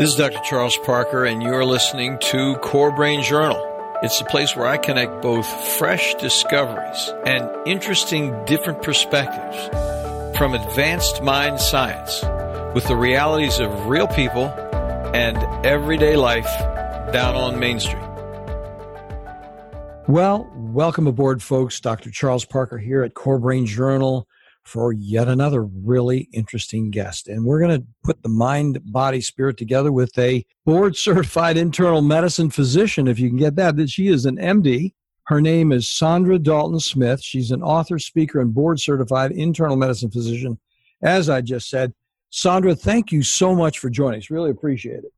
[0.00, 0.40] This is Dr.
[0.44, 3.62] Charles Parker, and you're listening to Core Brain Journal.
[4.02, 5.46] It's the place where I connect both
[5.76, 12.22] fresh discoveries and interesting different perspectives from advanced mind science
[12.74, 14.46] with the realities of real people
[15.12, 16.48] and everyday life
[17.12, 18.02] down on Main Street.
[20.08, 21.78] Well, welcome aboard, folks.
[21.78, 22.10] Dr.
[22.10, 24.26] Charles Parker here at Core Brain Journal
[24.64, 27.28] for yet another really interesting guest.
[27.28, 32.02] And we're going to put the mind, body, spirit together with a board certified internal
[32.02, 33.88] medicine physician, if you can get that.
[33.88, 34.92] She is an MD.
[35.24, 37.22] Her name is Sandra Dalton Smith.
[37.22, 40.58] She's an author, speaker, and board certified internal medicine physician.
[41.02, 41.92] As I just said,
[42.30, 44.30] Sandra, thank you so much for joining us.
[44.30, 45.12] Really appreciate it.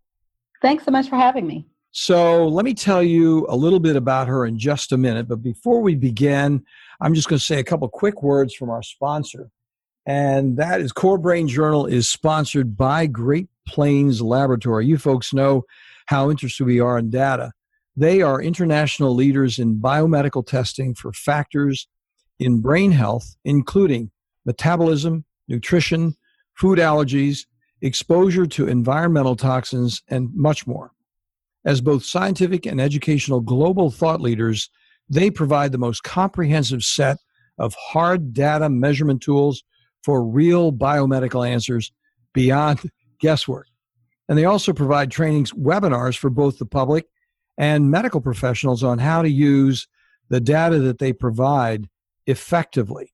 [0.61, 1.67] Thanks so much for having me.
[1.95, 5.29] So, let me tell you a little bit about her in just a minute.
[5.29, 6.65] But before we begin,
[7.03, 9.51] I'm just going to say a couple quick words from our sponsor.
[10.07, 14.87] And that is Core Brain Journal is sponsored by Great Plains Laboratory.
[14.87, 15.65] You folks know
[16.07, 17.53] how interested we are in data.
[17.95, 21.87] They are international leaders in biomedical testing for factors
[22.39, 24.11] in brain health, including
[24.45, 26.17] metabolism, nutrition,
[26.55, 27.47] food allergies,
[27.83, 30.93] exposure to environmental toxins, and much more.
[31.65, 34.69] As both scientific and educational global thought leaders,
[35.09, 37.19] they provide the most comprehensive set
[37.59, 39.63] of hard data measurement tools
[40.03, 41.93] for real biomedical answers
[42.33, 42.91] beyond
[43.21, 43.69] guesswork.
[44.29, 47.07] And they also provide trainings, webinars for both the public
[47.59, 49.87] and medical professionals on how to use
[50.31, 51.89] the data that they provide
[52.27, 53.13] effectively.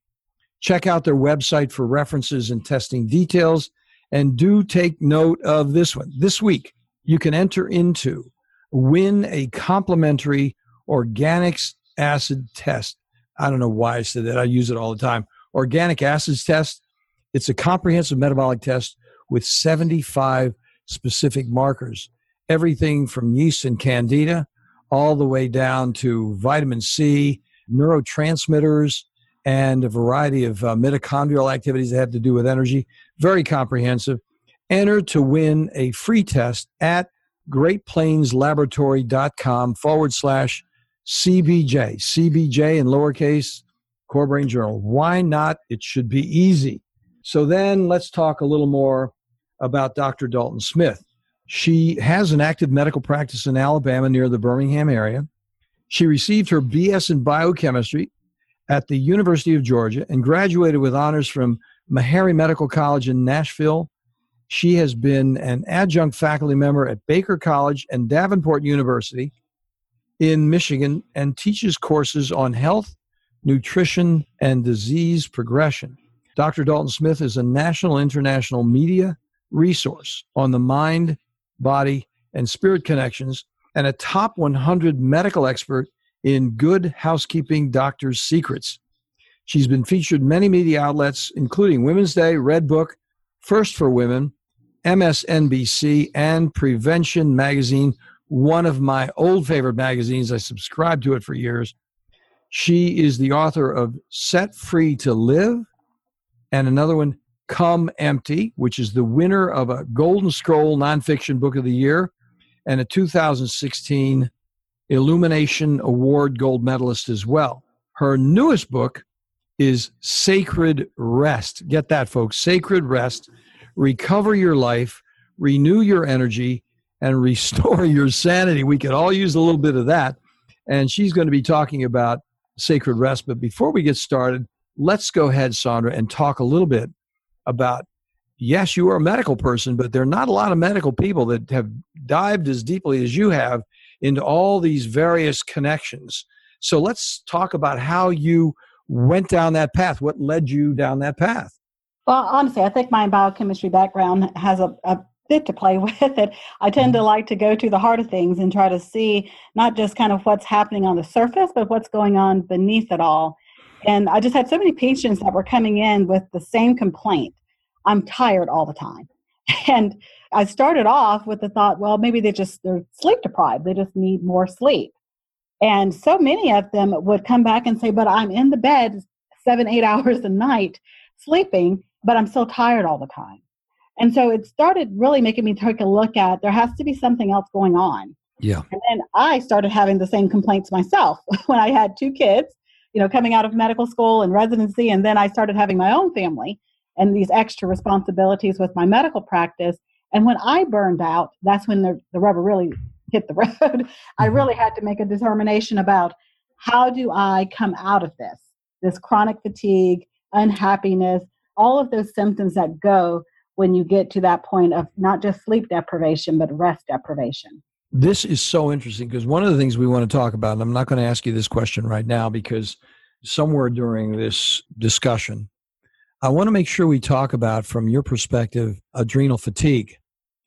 [0.60, 3.70] Check out their website for references and testing details.
[4.10, 6.10] And do take note of this one.
[6.16, 6.72] This week,
[7.04, 8.30] you can enter into
[8.70, 10.56] win a complimentary
[10.88, 12.96] organics acid test.
[13.38, 14.38] I don't know why I said that.
[14.38, 15.26] I use it all the time.
[15.54, 16.82] Organic acids test.
[17.32, 18.96] It's a comprehensive metabolic test
[19.30, 20.54] with 75
[20.86, 22.10] specific markers.
[22.48, 24.46] Everything from yeast and candida
[24.90, 29.04] all the way down to vitamin C, neurotransmitters,
[29.44, 32.86] and a variety of uh, mitochondrial activities that have to do with energy.
[33.18, 34.20] Very comprehensive.
[34.70, 37.10] Enter to win a free test at
[37.50, 40.64] greatplainslaboratory.com forward slash
[41.06, 43.62] CBJ, CBJ in lowercase,
[44.08, 44.80] Core Brain Journal.
[44.80, 45.58] Why not?
[45.70, 46.82] It should be easy.
[47.22, 49.12] So then let's talk a little more
[49.60, 50.28] about Dr.
[50.28, 51.02] Dalton Smith.
[51.46, 55.26] She has an active medical practice in Alabama near the Birmingham area.
[55.88, 58.10] She received her BS in biochemistry
[58.68, 61.58] at the University of Georgia and graduated with honors from
[61.90, 63.90] Meharry Medical College in Nashville.
[64.48, 69.32] She has been an adjunct faculty member at Baker College and Davenport University
[70.18, 72.96] in Michigan and teaches courses on health,
[73.44, 75.96] nutrition, and disease progression.
[76.34, 76.64] Dr.
[76.64, 79.18] Dalton Smith is a national international media
[79.50, 81.18] resource on the mind,
[81.60, 83.44] body, and spirit connections
[83.74, 85.88] and a top 100 medical expert
[86.24, 88.78] in good housekeeping doctor's secrets.
[89.44, 92.96] She's been featured many media outlets, including Women's Day, Red Book,
[93.40, 94.32] First for Women,
[94.88, 97.92] MSNBC, and Prevention Magazine,
[98.28, 100.32] one of my old favorite magazines.
[100.32, 101.74] I subscribed to it for years.
[102.48, 105.58] She is the author of Set Free to Live
[106.52, 107.18] and another one,
[107.48, 112.10] Come Empty, which is the winner of a Golden Scroll Nonfiction Book of the Year
[112.64, 114.30] and a 2016
[114.88, 117.62] Illumination Award gold medalist as well.
[117.92, 119.04] Her newest book
[119.58, 121.68] is Sacred Rest.
[121.68, 122.38] Get that, folks.
[122.38, 123.28] Sacred Rest.
[123.78, 125.00] Recover your life,
[125.38, 126.64] renew your energy,
[127.00, 128.64] and restore your sanity.
[128.64, 130.16] We could all use a little bit of that.
[130.68, 132.18] And she's going to be talking about
[132.58, 133.26] sacred rest.
[133.26, 134.46] But before we get started,
[134.76, 136.90] let's go ahead, Sandra, and talk a little bit
[137.46, 137.84] about
[138.36, 141.26] yes, you are a medical person, but there are not a lot of medical people
[141.26, 141.70] that have
[142.06, 143.62] dived as deeply as you have
[144.00, 146.24] into all these various connections.
[146.60, 148.54] So let's talk about how you
[148.88, 150.00] went down that path.
[150.00, 151.57] What led you down that path?
[152.08, 156.30] Well, honestly, I think my biochemistry background has a, a bit to play with it.
[156.62, 157.04] I tend to mm-hmm.
[157.04, 160.10] like to go to the heart of things and try to see not just kind
[160.10, 163.36] of what's happening on the surface, but what's going on beneath it all.
[163.84, 167.34] And I just had so many patients that were coming in with the same complaint
[167.84, 169.08] I'm tired all the time.
[169.68, 170.00] And
[170.32, 173.66] I started off with the thought, well, maybe they just, they're sleep deprived.
[173.66, 174.94] They just need more sleep.
[175.60, 179.02] And so many of them would come back and say, but I'm in the bed
[179.44, 180.80] seven, eight hours a night
[181.18, 183.40] sleeping, but I'm still tired all the time.
[183.98, 186.94] And so it started really making me take a look at there has to be
[186.94, 188.14] something else going on.
[188.40, 188.62] Yeah.
[188.70, 192.48] And then I started having the same complaints myself when I had two kids,
[192.92, 194.90] you know, coming out of medical school and residency.
[194.90, 196.60] And then I started having my own family
[196.96, 199.76] and these extra responsibilities with my medical practice.
[200.12, 202.72] And when I burned out, that's when the, the rubber really
[203.10, 203.48] hit the road.
[204.18, 204.34] I mm-hmm.
[204.34, 206.12] really had to make a determination about
[206.58, 208.38] how do I come out of this,
[208.82, 211.22] this chronic fatigue, unhappiness,
[211.58, 213.24] all of those symptoms that go
[213.56, 217.62] when you get to that point of not just sleep deprivation, but rest deprivation.
[217.90, 220.62] This is so interesting because one of the things we want to talk about, and
[220.62, 222.76] I'm not going to ask you this question right now because
[223.24, 225.48] somewhere during this discussion,
[226.22, 229.96] I want to make sure we talk about, from your perspective, adrenal fatigue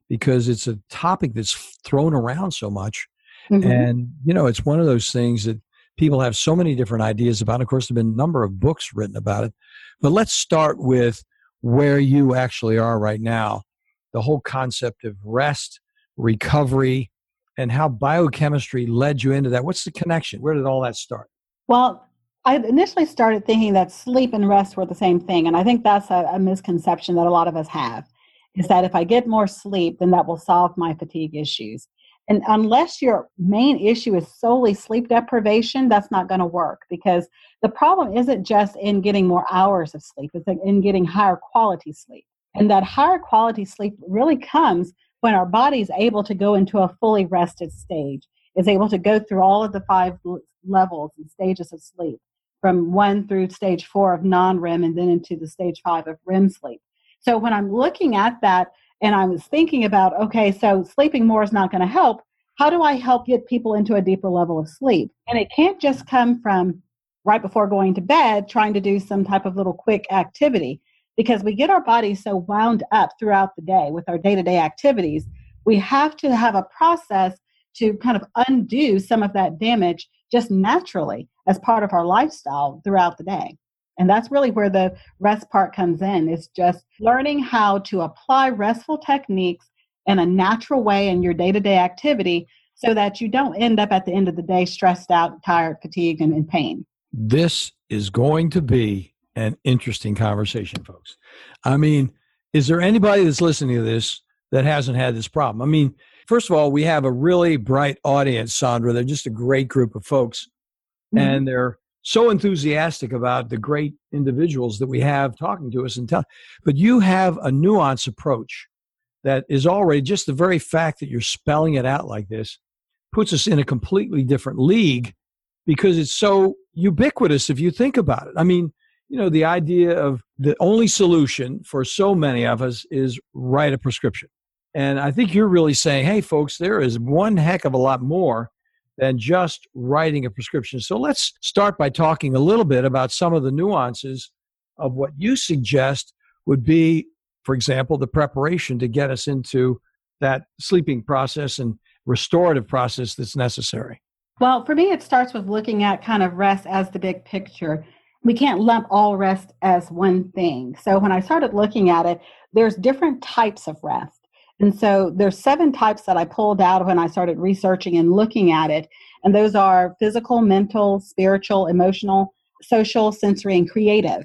[0.07, 1.53] because it's a topic that's
[1.83, 3.07] thrown around so much.
[3.49, 3.71] Mm-hmm.
[3.71, 5.59] And, you know, it's one of those things that
[6.01, 7.61] people have so many different ideas about.
[7.61, 9.53] Of course, there have been a number of books written about it.
[10.01, 11.23] But let's start with
[11.61, 13.61] where you actually are right now.
[14.11, 15.79] The whole concept of rest,
[16.17, 17.11] recovery,
[17.55, 19.63] and how biochemistry led you into that.
[19.63, 20.41] What's the connection?
[20.41, 21.29] Where did all that start?
[21.67, 22.09] Well,
[22.45, 25.45] I initially started thinking that sleep and rest were the same thing.
[25.45, 28.09] And I think that's a, a misconception that a lot of us have
[28.55, 31.87] is that if I get more sleep, then that will solve my fatigue issues.
[32.31, 37.27] And unless your main issue is solely sleep deprivation, that's not going to work because
[37.61, 41.91] the problem isn't just in getting more hours of sleep, it's in getting higher quality
[41.91, 42.23] sleep.
[42.55, 46.77] And that higher quality sleep really comes when our body is able to go into
[46.77, 48.25] a fully rested stage,
[48.55, 50.17] is able to go through all of the five
[50.65, 52.17] levels and stages of sleep,
[52.61, 56.17] from one through stage four of non REM and then into the stage five of
[56.25, 56.79] REM sleep.
[57.19, 58.71] So when I'm looking at that
[59.01, 62.21] and I was thinking about, okay, so sleeping more is not going to help.
[62.57, 65.11] How do I help get people into a deeper level of sleep?
[65.27, 66.81] And it can't just come from
[67.25, 70.81] right before going to bed trying to do some type of little quick activity
[71.17, 74.43] because we get our bodies so wound up throughout the day with our day to
[74.43, 75.25] day activities.
[75.65, 77.37] We have to have a process
[77.75, 82.81] to kind of undo some of that damage just naturally as part of our lifestyle
[82.83, 83.57] throughout the day.
[83.99, 86.29] And that's really where the rest part comes in.
[86.29, 89.69] It's just learning how to apply restful techniques
[90.07, 93.79] in a natural way in your day to day activity so that you don't end
[93.79, 96.85] up at the end of the day stressed out, tired, fatigued, and in pain.
[97.13, 101.17] This is going to be an interesting conversation, folks.
[101.63, 102.11] I mean,
[102.53, 104.21] is there anybody that's listening to this
[104.51, 105.61] that hasn't had this problem?
[105.61, 105.93] I mean,
[106.27, 108.93] first of all, we have a really bright audience, Sandra.
[108.93, 110.47] They're just a great group of folks,
[111.13, 111.17] mm-hmm.
[111.19, 116.09] and they're so enthusiastic about the great individuals that we have talking to us and
[116.09, 116.23] tell
[116.63, 118.67] but you have a nuanced approach
[119.23, 122.59] that is already just the very fact that you're spelling it out like this
[123.11, 125.13] puts us in a completely different league
[125.65, 128.33] because it's so ubiquitous if you think about it.
[128.37, 128.73] I mean
[129.09, 133.73] you know the idea of the only solution for so many of us is write
[133.73, 134.29] a prescription.
[134.73, 138.01] And i think you're really saying hey folks there is one heck of a lot
[138.01, 138.49] more
[139.01, 140.79] than just writing a prescription.
[140.79, 144.31] So let's start by talking a little bit about some of the nuances
[144.77, 146.13] of what you suggest
[146.45, 147.07] would be,
[147.43, 149.81] for example, the preparation to get us into
[150.21, 153.99] that sleeping process and restorative process that's necessary.
[154.39, 157.83] Well, for me, it starts with looking at kind of rest as the big picture.
[158.23, 160.75] We can't lump all rest as one thing.
[160.79, 162.21] So when I started looking at it,
[162.53, 164.20] there's different types of rest.
[164.59, 168.51] And so there's seven types that I pulled out when I started researching and looking
[168.51, 168.87] at it.
[169.23, 174.23] And those are physical, mental, spiritual, emotional, social, sensory, and creative.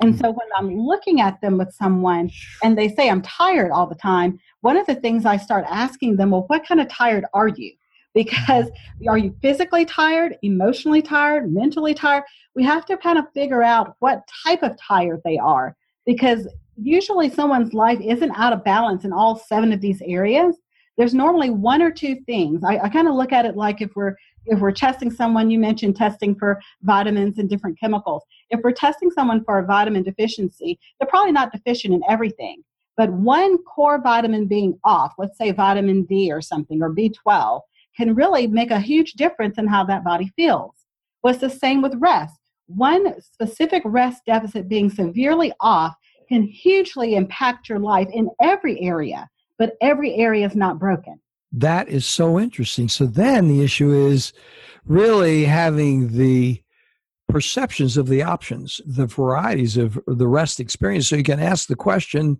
[0.00, 0.20] And mm-hmm.
[0.20, 2.30] so when I'm looking at them with someone
[2.62, 6.16] and they say I'm tired all the time, one of the things I start asking
[6.16, 7.72] them, well, what kind of tired are you?
[8.14, 8.66] Because
[9.08, 12.24] are you physically tired, emotionally tired, mentally tired?
[12.54, 17.30] We have to kind of figure out what type of tired they are because usually
[17.30, 20.56] someone's life isn't out of balance in all seven of these areas.
[20.96, 22.62] There's normally one or two things.
[22.64, 24.14] I, I kind of look at it like if we're
[24.48, 28.22] if we're testing someone you mentioned testing for vitamins and different chemicals.
[28.50, 32.62] If we're testing someone for a vitamin deficiency they're probably not deficient in everything.
[32.96, 37.60] But one core vitamin being off let's say vitamin d or something or b12
[37.96, 40.72] can really make a huge difference in how that body feels.
[41.22, 42.38] Well the same with rest?
[42.68, 45.94] One specific rest deficit being severely off
[46.28, 49.28] can hugely impact your life in every area,
[49.58, 51.20] but every area is not broken.
[51.52, 52.88] That is so interesting.
[52.88, 54.32] So then the issue is
[54.84, 56.62] really having the
[57.28, 61.08] perceptions of the options, the varieties of the rest experience.
[61.08, 62.38] So you can ask the question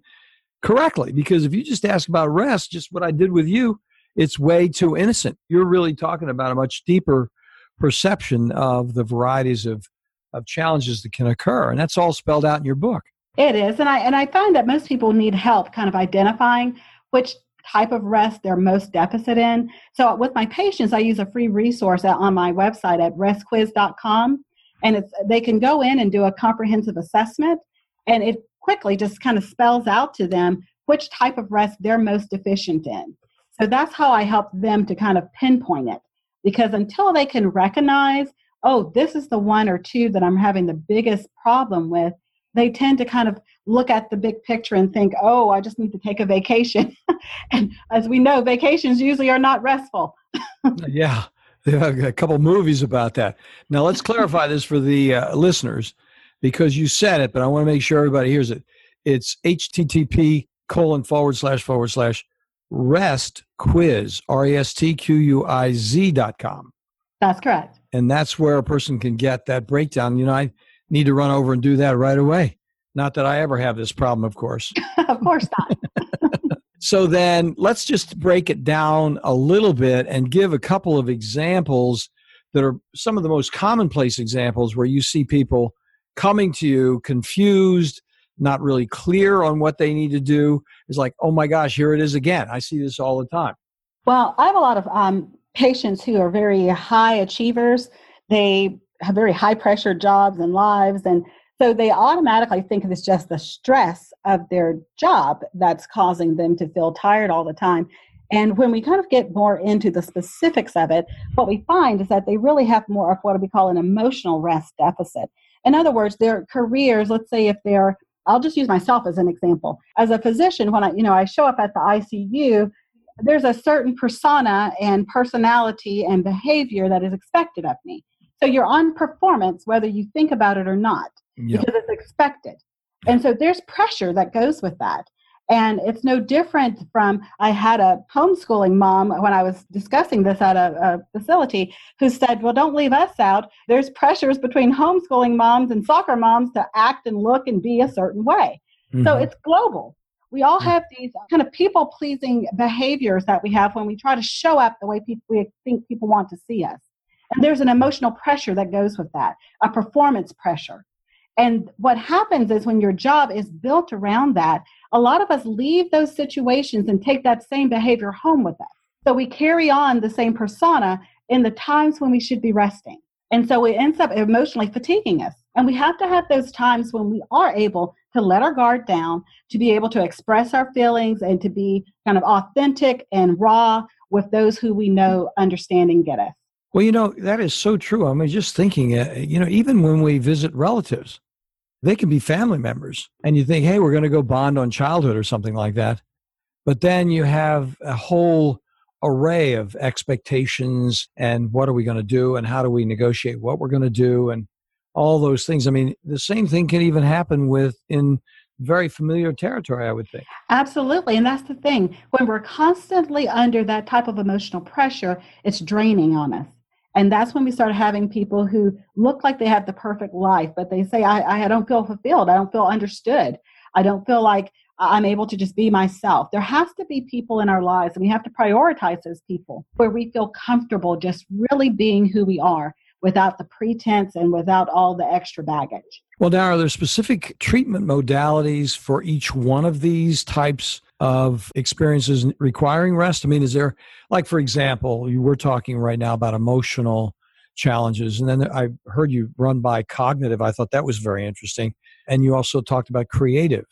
[0.62, 1.12] correctly.
[1.12, 3.80] Because if you just ask about rest, just what I did with you,
[4.14, 5.38] it's way too innocent.
[5.48, 7.30] You're really talking about a much deeper
[7.78, 9.86] perception of the varieties of,
[10.32, 11.70] of challenges that can occur.
[11.70, 13.02] And that's all spelled out in your book.
[13.36, 16.80] It is, and I and I find that most people need help kind of identifying
[17.10, 17.34] which
[17.70, 19.70] type of rest they're most deficit in.
[19.92, 24.44] So with my patients, I use a free resource on my website at restquiz.com,
[24.82, 27.60] and it's they can go in and do a comprehensive assessment,
[28.06, 31.98] and it quickly just kind of spells out to them which type of rest they're
[31.98, 33.16] most deficient in.
[33.60, 36.00] So that's how I help them to kind of pinpoint it.
[36.42, 38.28] Because until they can recognize,
[38.62, 42.12] oh, this is the one or two that I'm having the biggest problem with,
[42.56, 45.78] they tend to kind of look at the big picture and think, oh, I just
[45.78, 46.96] need to take a vacation.
[47.52, 50.14] and as we know, vacations usually are not restful.
[50.88, 51.24] yeah.
[51.64, 53.38] They have a couple movies about that.
[53.68, 55.94] Now, let's clarify this for the uh, listeners
[56.40, 58.62] because you said it, but I want to make sure everybody hears it.
[59.04, 62.24] It's http colon forward slash forward slash
[62.70, 66.72] rest quiz, R E S T Q U I Z dot com.
[67.20, 67.80] That's correct.
[67.92, 70.18] And that's where a person can get that breakdown.
[70.18, 70.52] You know, I
[70.90, 72.58] need to run over and do that right away.
[72.94, 74.72] Not that I ever have this problem, of course.
[75.08, 75.78] of course not.
[76.78, 81.08] so then let's just break it down a little bit and give a couple of
[81.08, 82.08] examples
[82.52, 85.74] that are some of the most commonplace examples where you see people
[86.16, 88.00] coming to you confused,
[88.38, 90.62] not really clear on what they need to do.
[90.88, 92.48] It's like, oh my gosh, here it is again.
[92.50, 93.54] I see this all the time.
[94.06, 97.90] Well, I have a lot of um, patients who are very high achievers.
[98.28, 101.02] They have very high pressure jobs and lives.
[101.04, 101.24] And
[101.60, 106.68] so they automatically think it's just the stress of their job that's causing them to
[106.68, 107.88] feel tired all the time.
[108.30, 112.00] And when we kind of get more into the specifics of it, what we find
[112.00, 115.30] is that they really have more of what we call an emotional rest deficit.
[115.64, 119.28] In other words, their careers, let's say if they're, I'll just use myself as an
[119.28, 119.78] example.
[119.96, 122.70] As a physician, when I, you know, I show up at the ICU,
[123.18, 128.04] there's a certain persona and personality and behavior that is expected of me.
[128.42, 131.10] So you're on performance whether you think about it or not
[131.58, 132.56] because it's expected.
[133.06, 135.08] And so there's pressure that goes with that.
[135.48, 140.40] And it's no different from I had a homeschooling mom when I was discussing this
[140.40, 143.50] at a, a, facility who said, Well, don't leave us out.
[143.68, 147.88] There's pressures between homeschooling moms and soccer moms to act and look and be a
[147.88, 148.60] certain way.
[148.92, 149.04] Mm-hmm.
[149.04, 149.96] So it's global.
[150.32, 154.16] We all have these kind of people pleasing behaviors that we have when we try
[154.16, 156.80] to show up the way people, we think people want to see us.
[157.34, 160.84] And there's an emotional pressure that goes with that, a performance pressure.
[161.38, 165.44] And what happens is when your job is built around that, a lot of us
[165.44, 168.68] leave those situations and take that same behavior home with us.
[169.06, 173.00] So we carry on the same persona in the times when we should be resting.
[173.32, 175.34] And so it ends up emotionally fatiguing us.
[175.56, 178.86] And we have to have those times when we are able to let our guard
[178.86, 183.38] down, to be able to express our feelings and to be kind of authentic and
[183.38, 186.32] raw with those who we know understand and get us.
[186.72, 188.06] Well, you know, that is so true.
[188.06, 191.20] I mean, just thinking, uh, you know, even when we visit relatives,
[191.82, 193.08] they can be family members.
[193.24, 196.02] And you think, hey, we're going to go bond on childhood or something like that.
[196.64, 198.60] But then you have a whole
[199.02, 203.40] array of expectations and what are we going to do and how do we negotiate
[203.40, 204.48] what we're going to do and
[204.94, 205.66] all those things.
[205.66, 208.20] I mean, the same thing can even happen with in
[208.58, 210.24] very familiar territory, I would think.
[210.48, 211.16] Absolutely.
[211.16, 211.96] And that's the thing.
[212.10, 216.46] When we're constantly under that type of emotional pressure, it's draining on us.
[216.96, 220.50] And that's when we start having people who look like they have the perfect life,
[220.56, 222.30] but they say, I, I don't feel fulfilled.
[222.30, 223.38] I don't feel understood.
[223.74, 226.30] I don't feel like I'm able to just be myself.
[226.32, 229.66] There has to be people in our lives, and we have to prioritize those people
[229.76, 234.68] where we feel comfortable just really being who we are without the pretense and without
[234.70, 236.02] all the extra baggage.
[236.18, 242.26] Well, now, are there specific treatment modalities for each one of these types of experiences
[242.38, 243.24] requiring rest?
[243.24, 243.76] I mean, is there,
[244.10, 247.14] like, for example, you were talking right now about emotional
[247.54, 250.42] challenges, and then I heard you run by cognitive.
[250.42, 251.74] I thought that was very interesting.
[252.08, 253.66] And you also talked about creative.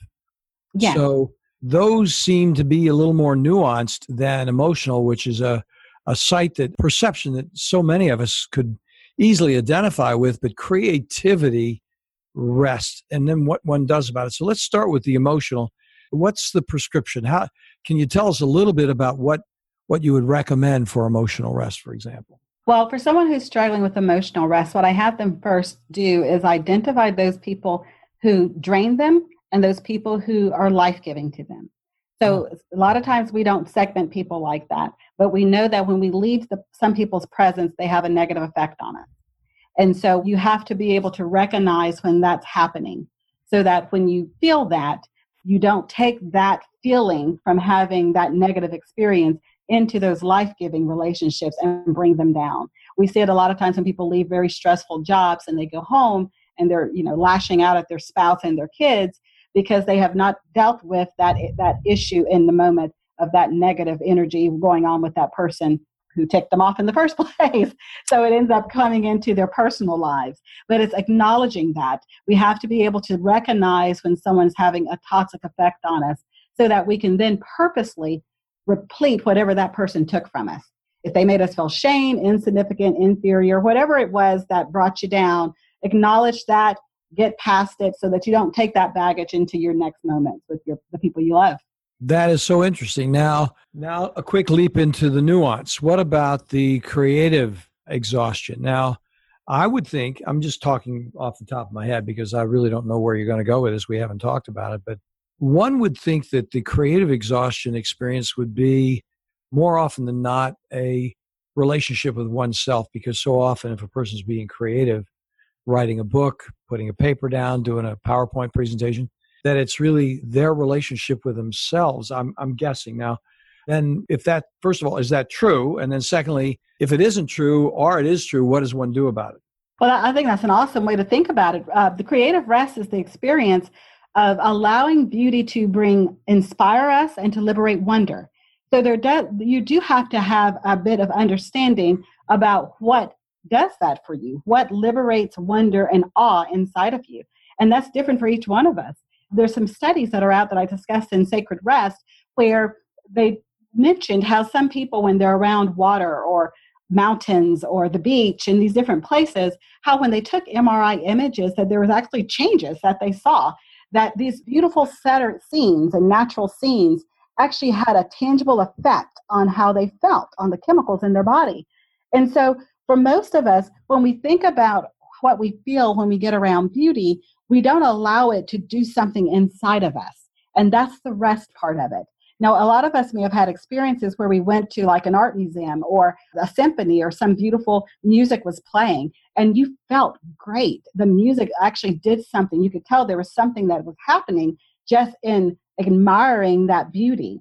[0.75, 0.95] Yeah.
[0.95, 5.63] So those seem to be a little more nuanced than emotional, which is a,
[6.07, 8.79] a site that perception that so many of us could
[9.19, 11.81] easily identify with, but creativity
[12.35, 14.33] rest and then what one does about it.
[14.33, 15.73] So let's start with the emotional
[16.11, 17.25] what's the prescription?
[17.25, 17.49] How
[17.87, 19.41] can you tell us a little bit about what
[19.87, 22.41] what you would recommend for emotional rest, for example?
[22.67, 26.45] Well, for someone who's struggling with emotional rest, what I have them first do is
[26.45, 27.85] identify those people
[28.23, 31.69] who drain them and those people who are life giving to them.
[32.23, 32.77] So mm-hmm.
[32.77, 36.01] a lot of times we don't segment people like that, but we know that when
[36.01, 39.09] we leave the, some people's presence, they have a negative effect on us.
[39.77, 43.09] And so you have to be able to recognize when that's happening
[43.47, 45.07] so that when you feel that,
[45.45, 51.95] you don't take that feeling from having that negative experience into those life-giving relationships and
[51.95, 52.69] bring them down.
[52.99, 55.67] We see it a lot of times when people leave very stressful jobs and they
[55.67, 59.21] go home and they're, you know, lashing out at their spouse and their kids
[59.55, 64.01] because they have not dealt with that that issue in the moment of that negative
[64.05, 65.81] energy going on with that person
[66.15, 67.73] who ticked them off in the first place.
[68.07, 70.41] so it ends up coming into their personal lives.
[70.69, 72.01] But it's acknowledging that.
[72.27, 76.23] We have to be able to recognize when someone's having a toxic effect on us
[76.57, 78.23] so that we can then purposely
[78.67, 80.63] replete whatever that person took from us.
[81.03, 85.53] If they made us feel shame, insignificant, inferior, whatever it was that brought you down,
[85.83, 86.79] acknowledge that,
[87.15, 90.61] get past it so that you don't take that baggage into your next moments with
[90.65, 91.59] your, the people you love.
[92.07, 93.11] That is so interesting.
[93.11, 95.81] Now, now a quick leap into the nuance.
[95.81, 98.61] What about the creative exhaustion?
[98.61, 98.99] Now,
[99.49, 102.69] I would think I'm just talking off the top of my head because I really
[102.69, 103.89] don't know where you're going to go with this.
[103.89, 104.99] We haven't talked about it, but
[105.39, 109.03] one would think that the creative exhaustion experience would be
[109.51, 111.15] more often than not a
[111.57, 115.07] relationship with oneself because so often if a person's being creative
[115.67, 119.09] writing a book putting a paper down doing a powerpoint presentation
[119.45, 122.97] that it's really their relationship with themselves i'm, I'm guessing.
[122.97, 123.19] Now
[123.67, 125.79] then if that first of all is that true?
[125.79, 129.09] And then secondly if it isn't true or it is true what does one do
[129.09, 129.41] about it?
[129.81, 131.65] Well i think that's an awesome way to think about it.
[131.73, 133.71] Uh, the creative rest is the experience
[134.15, 138.31] of allowing beauty to bring inspire us and to liberate wonder.
[138.73, 143.15] So there does you do have to have a bit of understanding about what
[143.49, 147.23] does that for you, what liberates wonder and awe inside of you.
[147.61, 148.97] And that's different for each one of us.
[149.35, 152.03] There's some studies that are out that I discussed in Sacred Rest
[152.35, 152.77] where
[153.11, 153.41] they
[153.75, 156.53] mentioned how some people, when they're around water or
[156.91, 161.69] mountains or the beach in these different places, how when they took MRI images, that
[161.69, 163.53] there was actually changes that they saw.
[163.93, 167.05] That these beautiful set scenes and natural scenes
[167.39, 171.67] actually had a tangible effect on how they felt, on the chemicals in their body.
[172.13, 174.91] And so, for most of us, when we think about
[175.25, 179.27] what we feel when we get around beauty, we don't allow it to do something
[179.29, 180.29] inside of us.
[180.55, 182.05] And that's the rest part of it.
[182.41, 185.15] Now, a lot of us may have had experiences where we went to like an
[185.15, 190.83] art museum or a symphony or some beautiful music was playing and you felt great.
[190.95, 192.63] The music actually did something.
[192.63, 197.41] You could tell there was something that was happening just in admiring that beauty.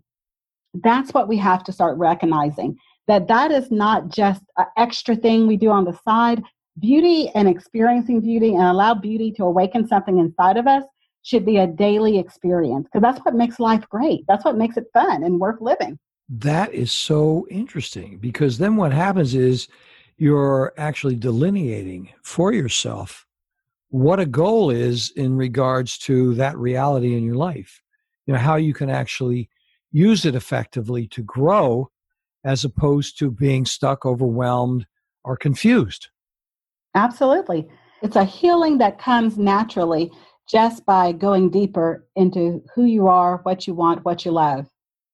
[0.74, 2.78] That's what we have to start recognizing
[3.10, 6.42] that that is not just an extra thing we do on the side.
[6.80, 10.84] Beauty and experiencing beauty and allow beauty to awaken something inside of us
[11.22, 14.26] should be a daily experience because that's what makes life great.
[14.28, 16.00] That's what makes it fun and worth living.
[16.30, 19.68] That is so interesting because then what happens is
[20.18, 23.26] you're actually delineating for yourself
[23.90, 27.82] what a goal is in regards to that reality in your life
[28.26, 29.50] you know how you can actually
[29.92, 31.90] use it effectively to grow
[32.44, 34.86] as opposed to being stuck overwhelmed
[35.24, 36.10] or confused
[36.96, 37.68] absolutely.
[38.02, 40.12] It's a healing that comes naturally
[40.48, 44.68] just by going deeper into who you are what you want what you love.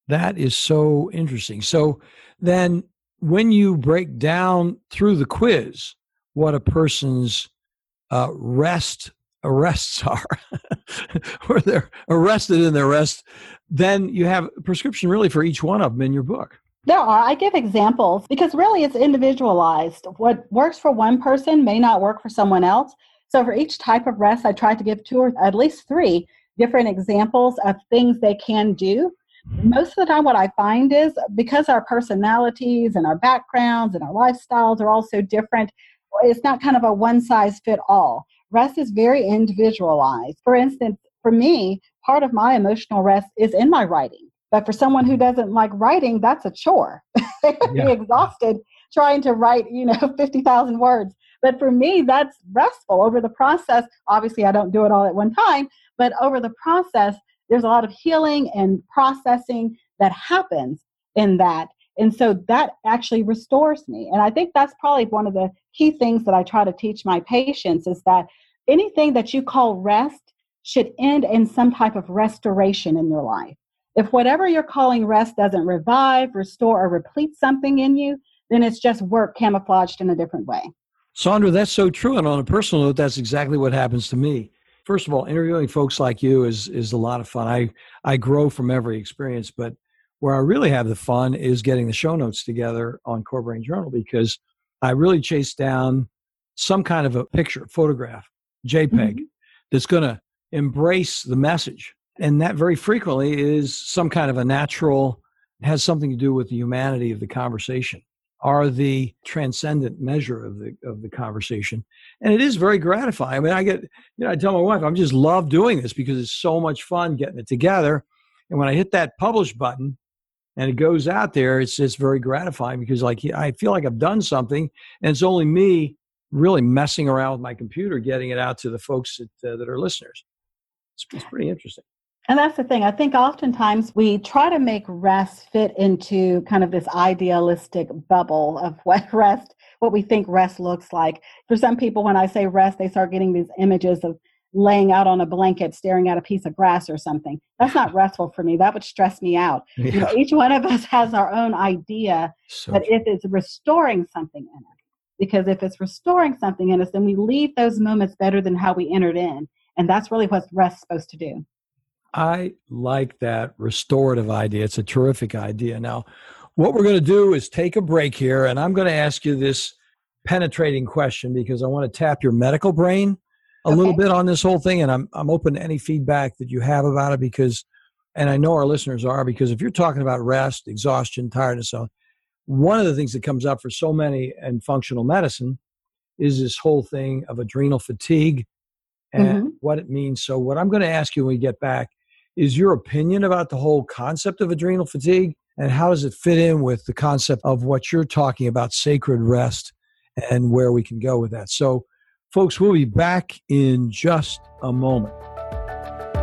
[0.07, 1.61] That is so interesting.
[1.61, 2.01] So
[2.39, 2.83] then
[3.19, 5.95] when you break down through the quiz
[6.33, 7.49] what a person's
[8.11, 9.11] uh, rest
[9.43, 10.25] arrests are,
[11.47, 13.23] where they're arrested in their rest,
[13.69, 16.59] then you have prescription really for each one of them in your book.
[16.85, 17.19] There are.
[17.19, 20.07] I give examples because really it's individualized.
[20.17, 22.93] What works for one person may not work for someone else.
[23.27, 26.27] So for each type of rest, I try to give two or at least three
[26.57, 29.11] different examples of things they can do.
[29.63, 34.03] Most of the time, what I find is because our personalities and our backgrounds and
[34.03, 35.71] our lifestyles are all so different,
[36.23, 38.25] it's not kind of a one size fit all.
[38.51, 40.39] Rest is very individualized.
[40.43, 44.28] For instance, for me, part of my emotional rest is in my writing.
[44.51, 47.03] But for someone who doesn't like writing, that's a chore.
[47.15, 47.85] they would yeah.
[47.85, 48.57] be exhausted
[48.91, 51.13] trying to write, you know, 50,000 words.
[51.41, 53.85] But for me, that's restful over the process.
[54.07, 57.15] Obviously, I don't do it all at one time, but over the process,
[57.49, 60.81] there's a lot of healing and processing that happens
[61.15, 61.69] in that.
[61.97, 64.09] And so that actually restores me.
[64.11, 67.05] And I think that's probably one of the key things that I try to teach
[67.05, 68.27] my patients is that
[68.67, 70.33] anything that you call rest
[70.63, 73.57] should end in some type of restoration in your life.
[73.99, 78.17] If whatever you're calling rest doesn't revive, restore, or replete something in you,
[78.49, 80.71] then it's just work camouflaged in a different way.
[81.13, 82.17] Sandra, that's so true.
[82.17, 84.51] And on a personal note, that's exactly what happens to me.
[84.85, 87.49] First of all, interviewing folks like you is is a lot of fun.
[87.49, 87.69] I
[88.05, 89.73] I grow from every experience, but
[90.19, 93.63] where I really have the fun is getting the show notes together on Core Brain
[93.63, 94.39] Journal because
[94.81, 96.07] I really chase down
[96.55, 98.29] some kind of a picture, photograph,
[98.65, 99.23] JPEG, mm-hmm.
[99.71, 100.21] that's going to
[100.53, 101.95] embrace the message.
[102.19, 105.21] And that very frequently is some kind of a natural,
[105.63, 108.01] has something to do with the humanity of the conversation
[108.41, 111.83] are the transcendent measure of the of the conversation
[112.21, 114.81] and it is very gratifying i mean i get you know i tell my wife
[114.81, 118.05] i'm just love doing this because it's so much fun getting it together
[118.49, 119.97] and when i hit that publish button
[120.59, 123.97] and it goes out there, it's just very gratifying because like I feel like I've
[123.97, 124.69] done something,
[125.01, 125.95] and it's only me
[126.31, 129.69] really messing around with my computer getting it out to the folks that uh, that
[129.69, 130.25] are listeners.
[130.95, 131.85] It's, it's pretty interesting.
[132.29, 132.83] And that's the thing.
[132.83, 138.59] I think oftentimes we try to make rest fit into kind of this idealistic bubble
[138.59, 141.23] of what rest, what we think rest looks like.
[141.47, 144.17] For some people, when I say rest, they start getting these images of
[144.53, 147.39] laying out on a blanket staring at a piece of grass or something.
[147.59, 148.57] That's not restful for me.
[148.57, 149.63] That would stress me out.
[149.77, 149.93] Yeah.
[149.93, 154.05] You know, each one of us has our own idea, so but if it's restoring
[154.13, 154.77] something in us,
[155.17, 158.73] because if it's restoring something in us, then we leave those moments better than how
[158.73, 159.47] we entered in.
[159.77, 161.45] And that's really what rest's supposed to do.
[162.13, 164.63] I like that restorative idea.
[164.63, 165.79] It's a terrific idea.
[165.79, 166.05] Now,
[166.55, 169.23] what we're going to do is take a break here, and I'm going to ask
[169.25, 169.73] you this
[170.25, 173.17] penetrating question because I want to tap your medical brain
[173.65, 173.77] a okay.
[173.77, 176.61] little bit on this whole thing, and I'm I'm open to any feedback that you
[176.61, 177.65] have about it because,
[178.15, 181.87] and I know our listeners are because if you're talking about rest, exhaustion, tiredness, so
[182.45, 185.59] one of the things that comes up for so many in functional medicine
[186.17, 188.45] is this whole thing of adrenal fatigue
[189.13, 189.47] and mm-hmm.
[189.61, 190.23] what it means.
[190.23, 191.89] So, what I'm going to ask you when we get back
[192.39, 196.37] is your opinion about the whole concept of adrenal fatigue and how does it fit
[196.37, 199.73] in with the concept of what you're talking about sacred rest
[200.31, 201.49] and where we can go with that.
[201.49, 201.85] So,
[202.31, 205.13] folks, we'll be back in just a moment.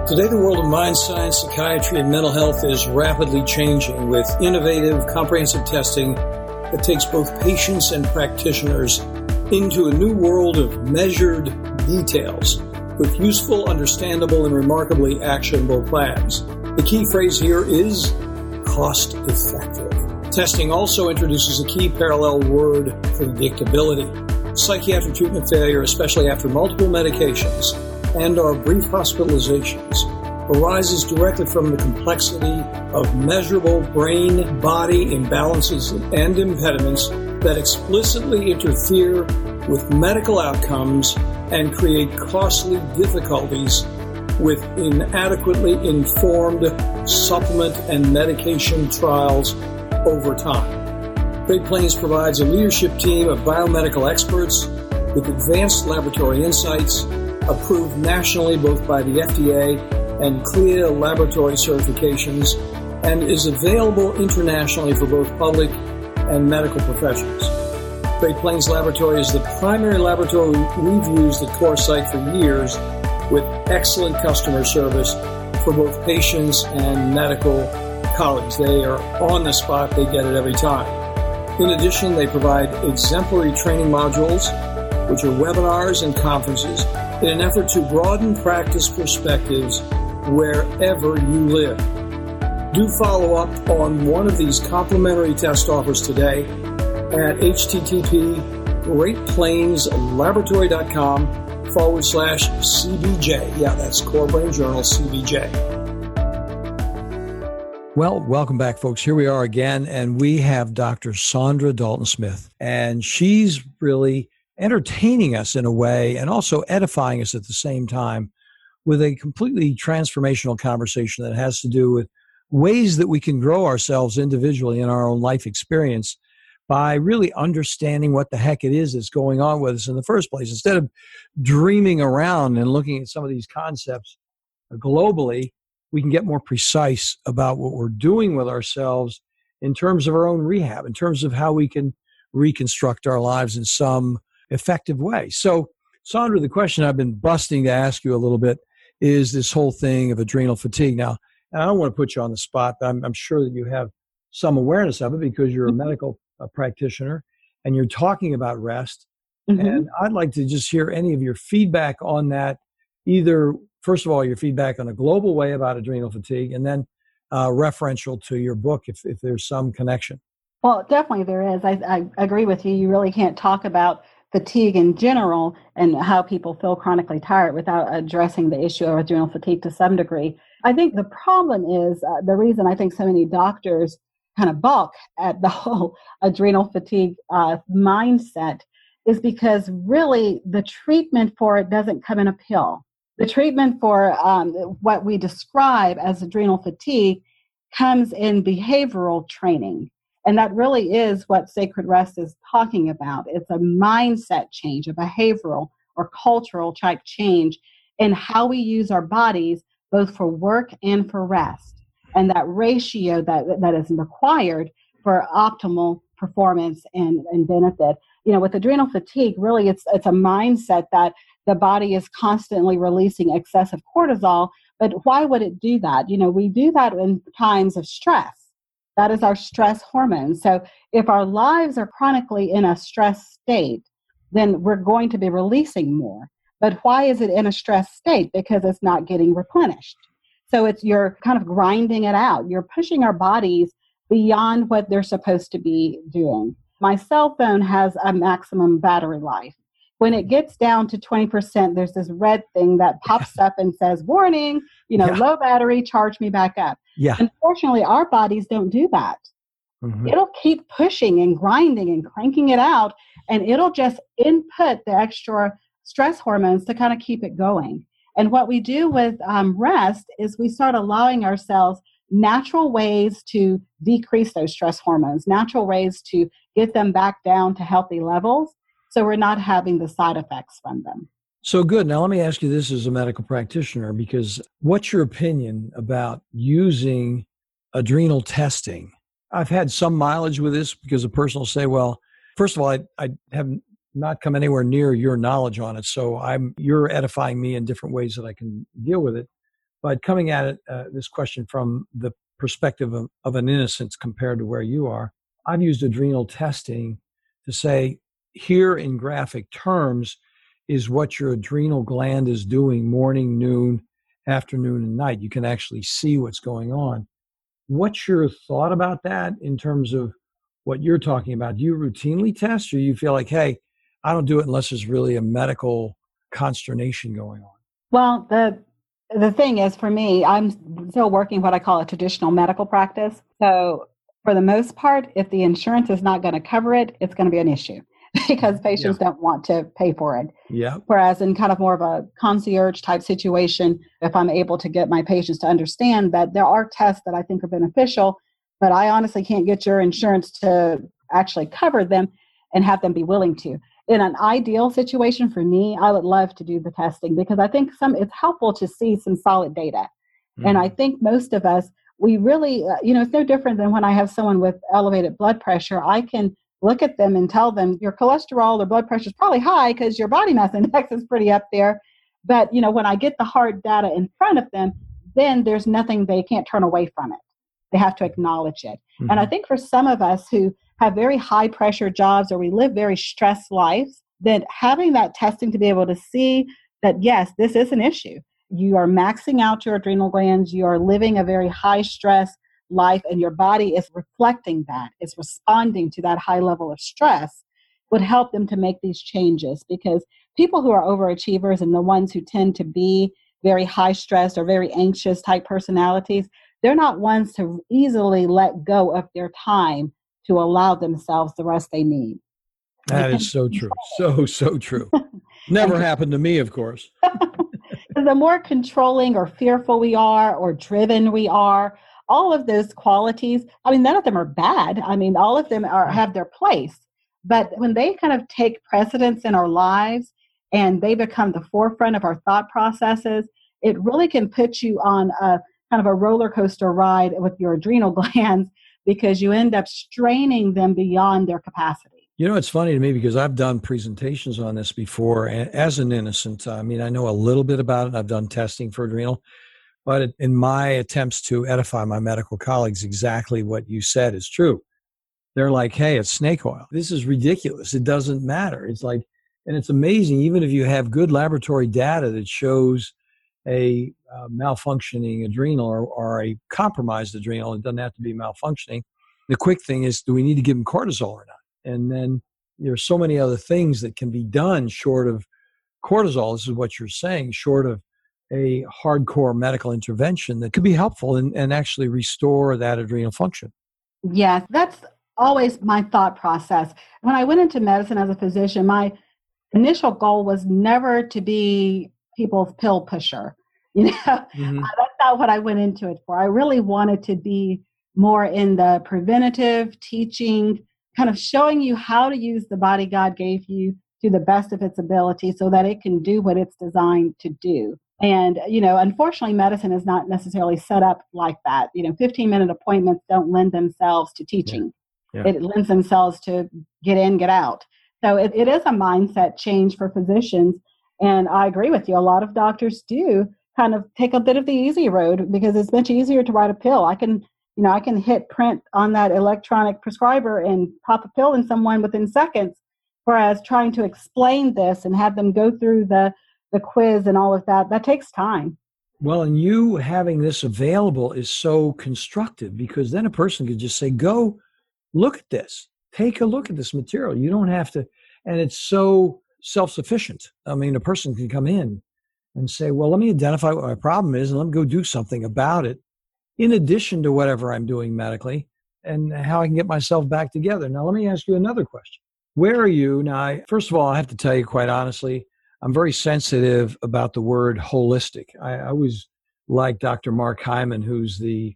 [0.09, 5.07] Today, the world of mind science, psychiatry, and mental health is rapidly changing with innovative,
[5.09, 9.01] comprehensive testing that takes both patients and practitioners
[9.53, 11.45] into a new world of measured
[11.87, 12.63] details
[12.99, 16.45] with useful, understandable, and remarkably actionable plans.
[16.77, 18.13] The key phrase here is
[18.67, 20.31] cost effective.
[20.31, 24.59] Testing also introduces a key parallel word predictability.
[24.59, 27.75] Psychiatric treatment failure, especially after multiple medications
[28.15, 29.97] and or brief hospitalizations,
[30.51, 32.61] arises directly from the complexity
[32.95, 37.09] of measurable brain body imbalances and impediments
[37.41, 39.25] that explicitly interfere
[39.69, 41.17] with medical outcomes
[41.53, 43.85] and create costly difficulties
[44.39, 46.65] with inadequately informed
[47.09, 49.55] supplement and medication trials
[50.07, 51.47] over time.
[51.47, 54.67] Great Plains provides a leadership team of biomedical experts
[55.15, 57.05] with advanced laboratory insights,
[57.49, 59.81] approved nationally both by the FDA
[60.21, 62.55] and CLIA laboratory certifications,
[63.05, 65.71] and is available internationally for both public
[66.29, 67.66] and medical professionals.
[68.19, 72.75] Great Plains Laboratory is the primary laboratory we've used at CorePsych for years
[73.31, 75.13] with excellent customer service
[75.63, 77.71] for both patients and medical
[78.17, 78.57] colleagues.
[78.57, 80.87] They are on the spot, they get it every time.
[81.61, 84.49] In addition, they provide exemplary training modules,
[85.11, 86.87] which are webinars and conferences,
[87.23, 89.83] in an effort to broaden practice perspectives
[90.29, 91.77] wherever you live.
[92.73, 96.47] Do follow up on one of these complimentary test offers today
[97.12, 103.59] at http greatplainslaboratory.com forward slash CBJ.
[103.59, 105.77] Yeah, that's Core Brain Journal CBJ.
[107.97, 109.03] Well, welcome back, folks.
[109.03, 111.14] Here we are again, and we have Dr.
[111.14, 117.35] Sandra Dalton Smith, and she's really entertaining us in a way and also edifying us
[117.35, 118.31] at the same time
[118.85, 122.09] with a completely transformational conversation that has to do with
[122.51, 126.16] ways that we can grow ourselves individually in our own life experience
[126.69, 130.03] by really understanding what the heck it is that's going on with us in the
[130.03, 130.51] first place.
[130.51, 130.91] Instead of
[131.41, 134.19] dreaming around and looking at some of these concepts
[134.75, 135.51] globally,
[135.93, 139.23] we can get more precise about what we're doing with ourselves
[139.63, 141.95] in terms of our own rehab, in terms of how we can
[142.33, 144.19] reconstruct our lives in some
[144.51, 145.31] effective way.
[145.31, 145.71] So,
[146.03, 148.59] Sandra, the question I've been busting to ask you a little bit
[149.01, 150.97] is this whole thing of adrenal fatigue.
[150.97, 151.17] Now,
[151.55, 153.65] I don't want to put you on the spot, but I'm, I'm sure that you
[153.65, 153.91] have
[154.31, 155.79] some awareness of it because you're a mm-hmm.
[155.79, 157.25] medical a practitioner
[157.64, 159.07] and you're talking about rest.
[159.51, 159.66] Mm-hmm.
[159.66, 162.59] And I'd like to just hear any of your feedback on that,
[163.07, 166.87] either, first of all, your feedback on a global way about adrenal fatigue, and then
[167.31, 170.20] uh, referential to your book if, if there's some connection.
[170.62, 171.64] Well, definitely there is.
[171.64, 172.75] I, I agree with you.
[172.75, 177.94] You really can't talk about fatigue in general and how people feel chronically tired without
[177.94, 180.37] addressing the issue of adrenal fatigue to some degree.
[180.64, 183.99] I think the problem is uh, the reason I think so many doctors
[184.37, 188.61] kind of balk at the whole adrenal fatigue uh, mindset
[189.07, 192.85] is because really the treatment for it doesn't come in a pill.
[193.18, 197.22] The treatment for um, what we describe as adrenal fatigue
[197.77, 199.90] comes in behavioral training.
[200.27, 203.27] And that really is what Sacred Rest is talking about.
[203.29, 207.59] It's a mindset change, a behavioral or cultural type change
[207.99, 211.76] in how we use our bodies both for work and for rest
[212.17, 214.71] and that ratio that that is required
[215.03, 217.97] for optimal performance and, and benefit.
[218.25, 221.13] You know, with adrenal fatigue, really it's it's a mindset that
[221.47, 224.49] the body is constantly releasing excessive cortisol,
[224.81, 226.11] But why would it do that?
[226.11, 228.51] You know, we do that in times of stress.
[228.97, 230.35] That is our stress hormone.
[230.35, 233.85] So if our lives are chronically in a stress state,
[234.33, 236.29] then we're going to be releasing more.
[236.61, 238.31] But why is it in a stress state?
[238.33, 239.99] Because it's not getting replenished.
[240.49, 242.49] So it's you're kind of grinding it out.
[242.49, 243.73] You're pushing our bodies
[244.09, 246.55] beyond what they're supposed to be doing.
[246.81, 249.55] My cell phone has a maximum battery life.
[249.99, 254.03] When it gets down to 20%, there's this red thing that pops up and says,
[254.03, 255.17] warning, you know, yeah.
[255.17, 256.79] low battery, charge me back up.
[256.97, 257.17] Yeah.
[257.19, 259.19] Unfortunately, our bodies don't do that.
[259.83, 260.09] Mm-hmm.
[260.09, 262.95] It'll keep pushing and grinding and cranking it out,
[263.29, 267.87] and it'll just input the extra stress hormones to kind of keep it going.
[268.17, 273.61] And what we do with um, rest is we start allowing ourselves natural ways to
[273.83, 278.55] decrease those stress hormones, natural ways to get them back down to healthy levels
[278.91, 281.09] so we're not having the side effects from them.
[281.43, 281.87] So good.
[281.87, 286.23] Now, let me ask you this as a medical practitioner because what's your opinion about
[286.33, 287.27] using
[287.75, 288.93] adrenal testing?
[289.31, 292.01] I've had some mileage with this because a person will say, well,
[292.37, 293.51] first of all, I, I have
[293.97, 295.85] not come anywhere near your knowledge on it.
[295.85, 299.29] So I'm you're edifying me in different ways that I can deal with it.
[299.83, 304.39] But coming at it, uh, this question from the perspective of, of an innocence compared
[304.39, 305.13] to where you are,
[305.47, 306.99] I've used adrenal testing
[307.47, 307.99] to say
[308.33, 310.19] here in graphic terms
[310.69, 313.83] is what your adrenal gland is doing morning, noon,
[314.29, 315.21] afternoon, and night.
[315.21, 317.07] You can actually see what's going on.
[317.69, 320.13] What's your thought about that in terms of
[320.65, 321.57] what you're talking about?
[321.57, 323.61] Do you routinely test or you feel like, hey,
[324.07, 325.97] I don't do it unless there's really a medical
[326.31, 327.51] consternation going on.
[327.90, 328.62] Well, the
[329.14, 330.51] the thing is for me, I'm
[330.90, 333.21] still working what I call a traditional medical practice.
[333.40, 333.88] So
[334.25, 337.27] for the most part, if the insurance is not going to cover it, it's going
[337.27, 337.81] to be an issue
[338.29, 339.09] because patients yeah.
[339.09, 340.29] don't want to pay for it.
[340.51, 340.79] Yeah.
[340.87, 344.88] Whereas in kind of more of a concierge type situation, if I'm able to get
[344.88, 348.19] my patients to understand that there are tests that I think are beneficial,
[348.61, 350.81] but I honestly can't get your insurance to
[351.12, 352.09] actually cover them
[352.55, 356.35] and have them be willing to in an ideal situation for me, I would love
[356.37, 359.88] to do the testing because I think some it's helpful to see some solid data.
[360.38, 360.46] Mm-hmm.
[360.46, 360.77] And I mm-hmm.
[360.77, 361.68] think most of us,
[361.99, 365.16] we really, uh, you know, it's no different than when I have someone with elevated
[365.16, 365.83] blood pressure.
[365.83, 369.38] I can look at them and tell them your cholesterol or blood pressure is probably
[369.38, 371.81] high because your body mass index is pretty up there.
[372.25, 374.72] But, you know, when I get the hard data in front of them,
[375.14, 377.18] then there's nothing they can't turn away from it.
[377.72, 378.79] They have to acknowledge it.
[379.01, 379.11] Mm-hmm.
[379.11, 379.31] And I mm-hmm.
[379.31, 382.97] think for some of us who have very high pressure jobs or we live very
[382.97, 386.47] stressed lives, then having that testing to be able to see
[386.83, 388.19] that, yes, this is an issue.
[388.51, 392.37] You are maxing out your adrenal glands, you are living a very high stress
[392.71, 397.43] life, and your body is reflecting that, is responding to that high level of stress,
[397.91, 400.05] would help them to make these changes because
[400.37, 403.12] people who are overachievers and the ones who tend to be
[403.43, 406.29] very high stress or very anxious type personalities,
[406.62, 409.93] they're not ones to easily let go of their time
[410.27, 412.19] to allow themselves the rest they need.
[412.89, 413.71] That is so true.
[413.97, 414.91] So, so true.
[415.49, 416.91] Never happened to me, of course.
[417.95, 423.45] the more controlling or fearful we are or driven we are, all of those qualities,
[423.65, 424.81] I mean, none of them are bad.
[424.85, 426.79] I mean, all of them are have their place.
[427.25, 430.12] But when they kind of take precedence in our lives
[430.53, 433.29] and they become the forefront of our thought processes,
[433.62, 437.55] it really can put you on a kind of a roller coaster ride with your
[437.55, 438.51] adrenal glands
[438.87, 442.09] because you end up straining them beyond their capacity.
[442.16, 445.92] You know, it's funny to me because I've done presentations on this before as an
[445.92, 446.46] innocent.
[446.49, 447.94] I mean, I know a little bit about it.
[447.94, 449.22] I've done testing for adrenal,
[449.85, 454.62] but in my attempts to edify my medical colleagues, exactly what you said is true.
[455.35, 456.66] They're like, hey, it's snake oil.
[456.70, 457.75] This is ridiculous.
[457.75, 458.64] It doesn't matter.
[458.64, 459.03] It's like,
[459.44, 462.94] and it's amazing, even if you have good laboratory data that shows
[463.47, 467.55] a uh, malfunctioning adrenal or, or a compromised adrenal.
[467.55, 468.83] It doesn't have to be malfunctioning.
[469.29, 471.73] The quick thing is, do we need to give them cortisol or not?
[471.73, 472.23] And then
[472.59, 475.27] there's so many other things that can be done short of
[475.85, 476.35] cortisol.
[476.35, 477.83] This is what you're saying, short of
[478.33, 483.53] a hardcore medical intervention that could be helpful and, and actually restore that adrenal function.
[484.03, 484.79] Yes, that's
[485.17, 486.73] always my thought process.
[487.03, 488.93] When I went into medicine as a physician, my
[489.53, 493.35] initial goal was never to be people's pill pusher.
[493.77, 494.59] You know, mm-hmm.
[494.61, 496.19] uh, that's not what I went into it for.
[496.19, 497.61] I really wanted to be
[497.95, 500.65] more in the preventative teaching,
[500.97, 504.55] kind of showing you how to use the body God gave you to the best
[504.55, 507.77] of its ability so that it can do what it's designed to do.
[508.01, 511.69] And, you know, unfortunately, medicine is not necessarily set up like that.
[511.75, 514.73] You know, 15 minute appointments don't lend themselves to teaching,
[515.15, 515.23] yeah.
[515.25, 515.33] Yeah.
[515.33, 516.49] it lends themselves to
[516.85, 517.65] get in, get out.
[518.05, 520.57] So it, it is a mindset change for physicians
[521.01, 521.97] and I agree with you.
[521.97, 525.57] A lot of doctors do kind of take a bit of the easy road because
[525.57, 526.85] it's much easier to write a pill.
[526.85, 527.23] I can,
[527.57, 531.47] you know, I can hit print on that electronic prescriber and pop a pill in
[531.47, 532.57] someone within seconds.
[533.05, 536.13] Whereas trying to explain this and have them go through the
[536.53, 538.57] the quiz and all of that, that takes time.
[539.01, 543.79] Well, and you having this available is so constructive because then a person could just
[543.79, 544.39] say, go
[544.95, 547.17] look at this, take a look at this material.
[547.17, 547.87] You don't have to,
[548.25, 550.33] and it's so self sufficient.
[550.45, 551.81] I mean, a person can come in
[552.35, 554.83] and say, well, let me identify what my problem is and let me go do
[554.83, 555.79] something about it
[556.37, 558.49] in addition to whatever I'm doing medically
[558.83, 560.69] and how I can get myself back together.
[560.69, 562.03] Now, let me ask you another question.
[562.35, 563.03] Where are you?
[563.05, 565.27] Now, I, first of all, I have to tell you quite honestly,
[565.63, 568.27] I'm very sensitive about the word holistic.
[568.43, 569.09] I, I always
[569.49, 570.11] like Dr.
[570.11, 571.55] Mark Hyman, who's the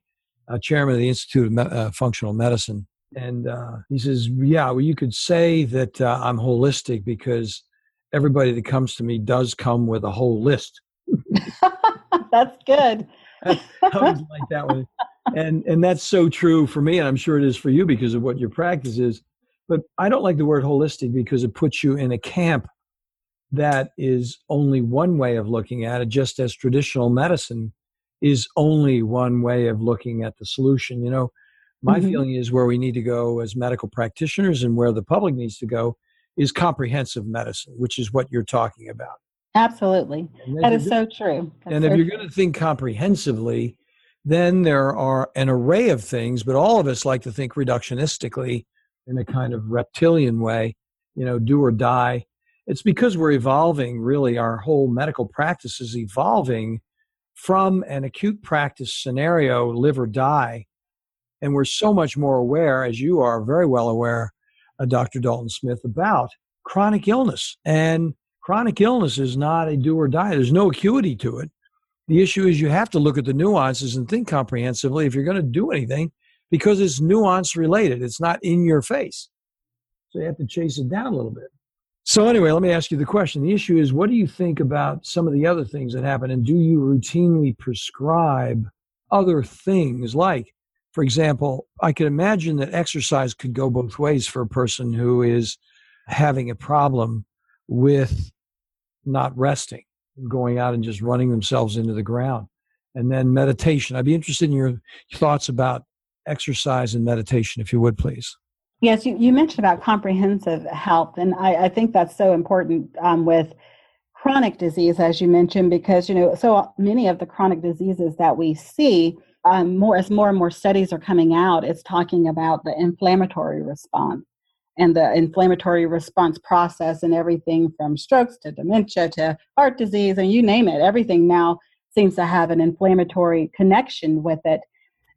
[0.48, 2.86] uh, chairman of the Institute of Me- uh, Functional Medicine.
[3.16, 7.64] And uh, he says, Yeah, well, you could say that uh, I'm holistic because
[8.12, 10.80] everybody that comes to me does come with a whole list.
[12.32, 13.06] that's good.
[13.44, 13.60] I
[13.94, 14.86] always like that one.
[15.34, 18.14] And, and that's so true for me, and I'm sure it is for you because
[18.14, 19.22] of what your practice is.
[19.68, 22.66] But I don't like the word holistic because it puts you in a camp
[23.52, 27.72] that is only one way of looking at it, just as traditional medicine
[28.20, 31.04] is only one way of looking at the solution.
[31.04, 31.32] You know,
[31.82, 32.08] my mm-hmm.
[32.08, 35.58] feeling is where we need to go as medical practitioners and where the public needs
[35.58, 35.96] to go
[36.40, 39.16] is comprehensive medicine, which is what you're talking about.
[39.54, 40.28] Absolutely.
[40.62, 41.52] That is so true.
[41.64, 43.76] That's and if you're going to think comprehensively,
[44.24, 48.64] then there are an array of things, but all of us like to think reductionistically
[49.06, 50.76] in a kind of reptilian way,
[51.14, 52.24] you know, do or die
[52.70, 56.80] it's because we're evolving, really, our whole medical practice is evolving
[57.34, 60.66] from an acute practice scenario, live or die.
[61.42, 64.32] And we're so much more aware, as you are very well aware,
[64.80, 65.20] uh, Dr.
[65.20, 66.30] Dalton Smith, about
[66.64, 67.56] chronic illness.
[67.64, 71.50] And chronic illness is not a do or die, there's no acuity to it.
[72.08, 75.24] The issue is you have to look at the nuances and think comprehensively if you're
[75.24, 76.10] going to do anything
[76.50, 78.02] because it's nuance related.
[78.02, 79.28] It's not in your face.
[80.10, 81.48] So you have to chase it down a little bit.
[82.02, 83.42] So, anyway, let me ask you the question.
[83.42, 86.32] The issue is what do you think about some of the other things that happen?
[86.32, 88.66] And do you routinely prescribe
[89.12, 90.14] other things?
[90.14, 90.52] Like,
[90.92, 95.22] for example, I could imagine that exercise could go both ways for a person who
[95.22, 95.56] is
[96.06, 97.24] having a problem
[97.68, 98.30] with
[99.04, 99.84] not resting,
[100.28, 102.48] going out and just running themselves into the ground.
[102.94, 103.94] And then meditation.
[103.94, 104.80] I'd be interested in your
[105.14, 105.84] thoughts about
[106.26, 108.36] exercise and meditation, if you would, please.
[108.80, 113.26] Yes, you, you mentioned about comprehensive health, and I, I think that's so important um,
[113.26, 113.52] with
[114.14, 118.36] chronic disease, as you mentioned, because you know so many of the chronic diseases that
[118.36, 122.64] we see, um, more as more and more studies are coming out, it's talking about
[122.64, 124.24] the inflammatory response
[124.78, 130.32] and the inflammatory response process, and everything from strokes to dementia to heart disease, and
[130.32, 131.58] you name it, everything now
[131.94, 134.60] seems to have an inflammatory connection with it.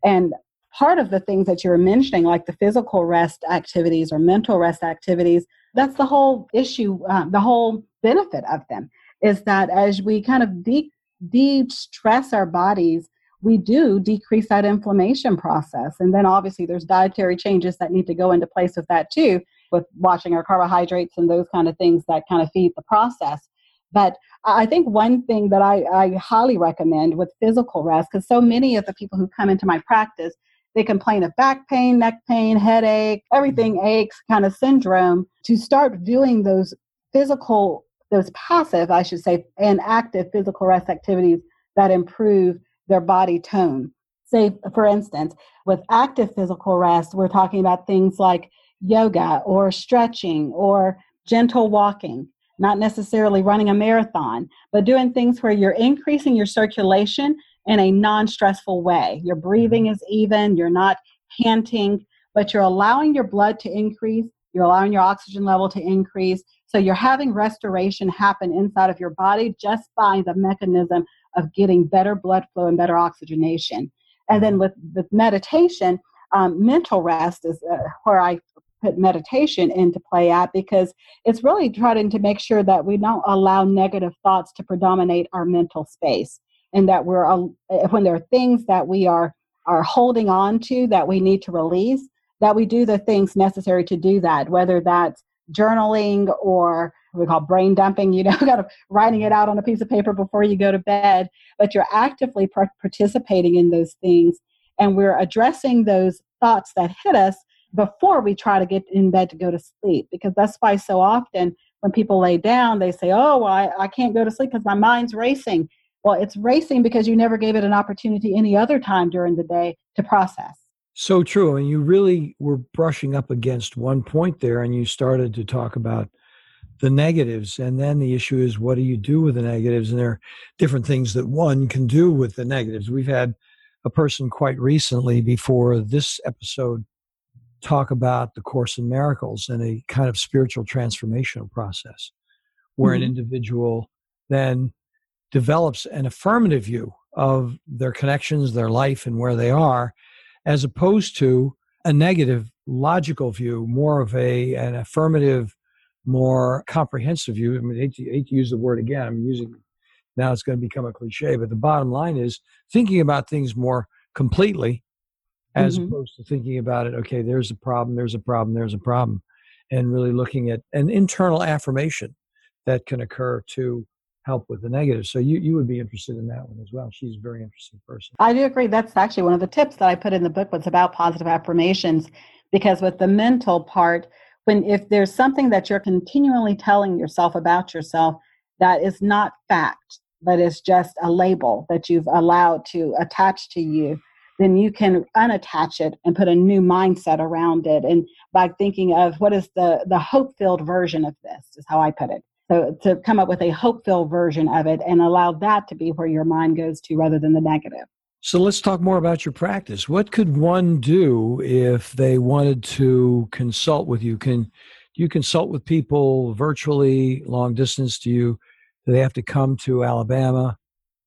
[0.04, 0.34] And
[0.74, 4.58] part of the things that you were mentioning, like the physical rest activities or mental
[4.58, 8.90] rest activities, that's the whole issue, uh, the whole benefit of them
[9.22, 10.92] is that as we kind of de,
[11.30, 13.10] de stress our bodies,
[13.44, 15.96] we do decrease that inflammation process.
[16.00, 19.42] And then obviously there's dietary changes that need to go into place with that too,
[19.72, 23.50] with watching our carbohydrates and those kind of things that kind of feed the process.
[23.92, 28.42] But I think one thing that I, I highly recommend with physical rest, because so
[28.42, 30.34] many of the people who come into my practice,
[30.74, 33.86] they complain of back pain, neck pain, headache, everything mm-hmm.
[33.86, 35.28] aches kind of syndrome.
[35.44, 36.74] To start doing those
[37.12, 41.42] physical, those passive, I should say, and active physical rest activities
[41.76, 42.58] that improve
[42.94, 43.92] their body tone.
[44.26, 45.34] Say, for instance,
[45.66, 48.52] with active physical rest, we're talking about things like
[48.82, 52.28] yoga or stretching or gentle walking,
[52.60, 57.92] not necessarily running a marathon, but doing things where you're increasing your circulation in a
[57.92, 59.22] non stressful way.
[59.24, 59.48] Your mm-hmm.
[59.48, 60.98] breathing is even, you're not
[61.42, 66.44] panting, but you're allowing your blood to increase, you're allowing your oxygen level to increase.
[66.68, 71.06] So you're having restoration happen inside of your body just by the mechanism
[71.36, 73.92] of getting better blood flow and better oxygenation.
[74.30, 76.00] And then with, with meditation,
[76.34, 78.40] um, mental rest is uh, where I
[78.84, 80.94] put meditation into play at because
[81.26, 85.46] it's really trying to make sure that we don't allow negative thoughts to predominate our
[85.46, 86.40] mental space
[86.74, 87.38] and that we're uh,
[87.90, 89.34] when there are things that we are
[89.66, 92.10] are holding on to that we need to release
[92.42, 97.39] that we do the things necessary to do that whether that's journaling or we call
[97.39, 100.43] brain dumping you know kind of writing it out on a piece of paper before
[100.43, 102.47] you go to bed but you're actively
[102.82, 104.38] participating in those things
[104.80, 107.36] and we're addressing those thoughts that hit us
[107.76, 110.99] before we try to get in bed to go to sleep because that's why so
[110.99, 114.51] often when people lay down they say oh well, I, I can't go to sleep
[114.51, 115.70] because my mind's racing
[116.03, 119.43] Well, it's racing because you never gave it an opportunity any other time during the
[119.43, 120.64] day to process.
[120.93, 121.55] So true.
[121.55, 125.76] And you really were brushing up against one point there, and you started to talk
[125.76, 126.09] about
[126.84, 127.60] the negatives.
[127.60, 129.90] And then the issue is what do you do with the negatives?
[129.90, 130.20] And there are
[130.58, 132.92] different things that one can do with the negatives.
[132.92, 133.36] We've had
[133.86, 136.84] a person quite recently before this episode
[137.62, 142.12] talk about the Course in Miracles and a kind of spiritual transformational process
[142.76, 143.04] where mm-hmm.
[143.04, 143.90] an individual
[144.28, 144.74] then
[145.32, 149.94] develops an affirmative view of their connections, their life, and where they are,
[150.46, 151.56] as opposed to
[151.86, 155.56] a negative logical view, more of a an affirmative,
[156.06, 157.58] more comprehensive view.
[157.58, 159.08] I mean, I hate to, I hate to use the word again.
[159.08, 159.56] I'm using
[160.16, 162.39] now it's going to become a cliche, but the bottom line is
[162.72, 164.84] thinking about things more completely
[165.56, 165.88] as mm-hmm.
[165.88, 169.22] opposed to thinking about it, okay, there's a problem, there's a problem, there's a problem,
[169.72, 172.16] and really looking at an internal affirmation
[172.66, 173.86] that can occur to
[174.26, 175.06] help with the negative.
[175.06, 176.89] So you, you would be interested in that one as well.
[176.91, 178.16] She's a very interesting person.
[178.20, 178.68] I do agree.
[178.68, 181.28] That's actually one of the tips that I put in the book was about positive
[181.28, 182.10] affirmations
[182.51, 184.08] because with the mental part,
[184.46, 188.16] when if there's something that you're continually telling yourself about yourself
[188.60, 193.62] that is not fact, but is just a label that you've allowed to attach to
[193.62, 194.00] you,
[194.39, 197.84] then you can unattach it and put a new mindset around it.
[197.84, 201.82] And by thinking of what is the, the hope filled version of this, is how
[201.82, 202.24] I put it.
[202.52, 205.76] So to come up with a hope filled version of it and allow that to
[205.76, 207.88] be where your mind goes to rather than the negative.
[208.26, 209.89] So let's talk more about your practice.
[209.89, 214.17] What could one do if they wanted to consult with you?
[214.17, 214.49] Can
[214.95, 217.99] you consult with people virtually, long distance?
[217.99, 218.39] Do you
[218.86, 220.57] do they have to come to Alabama?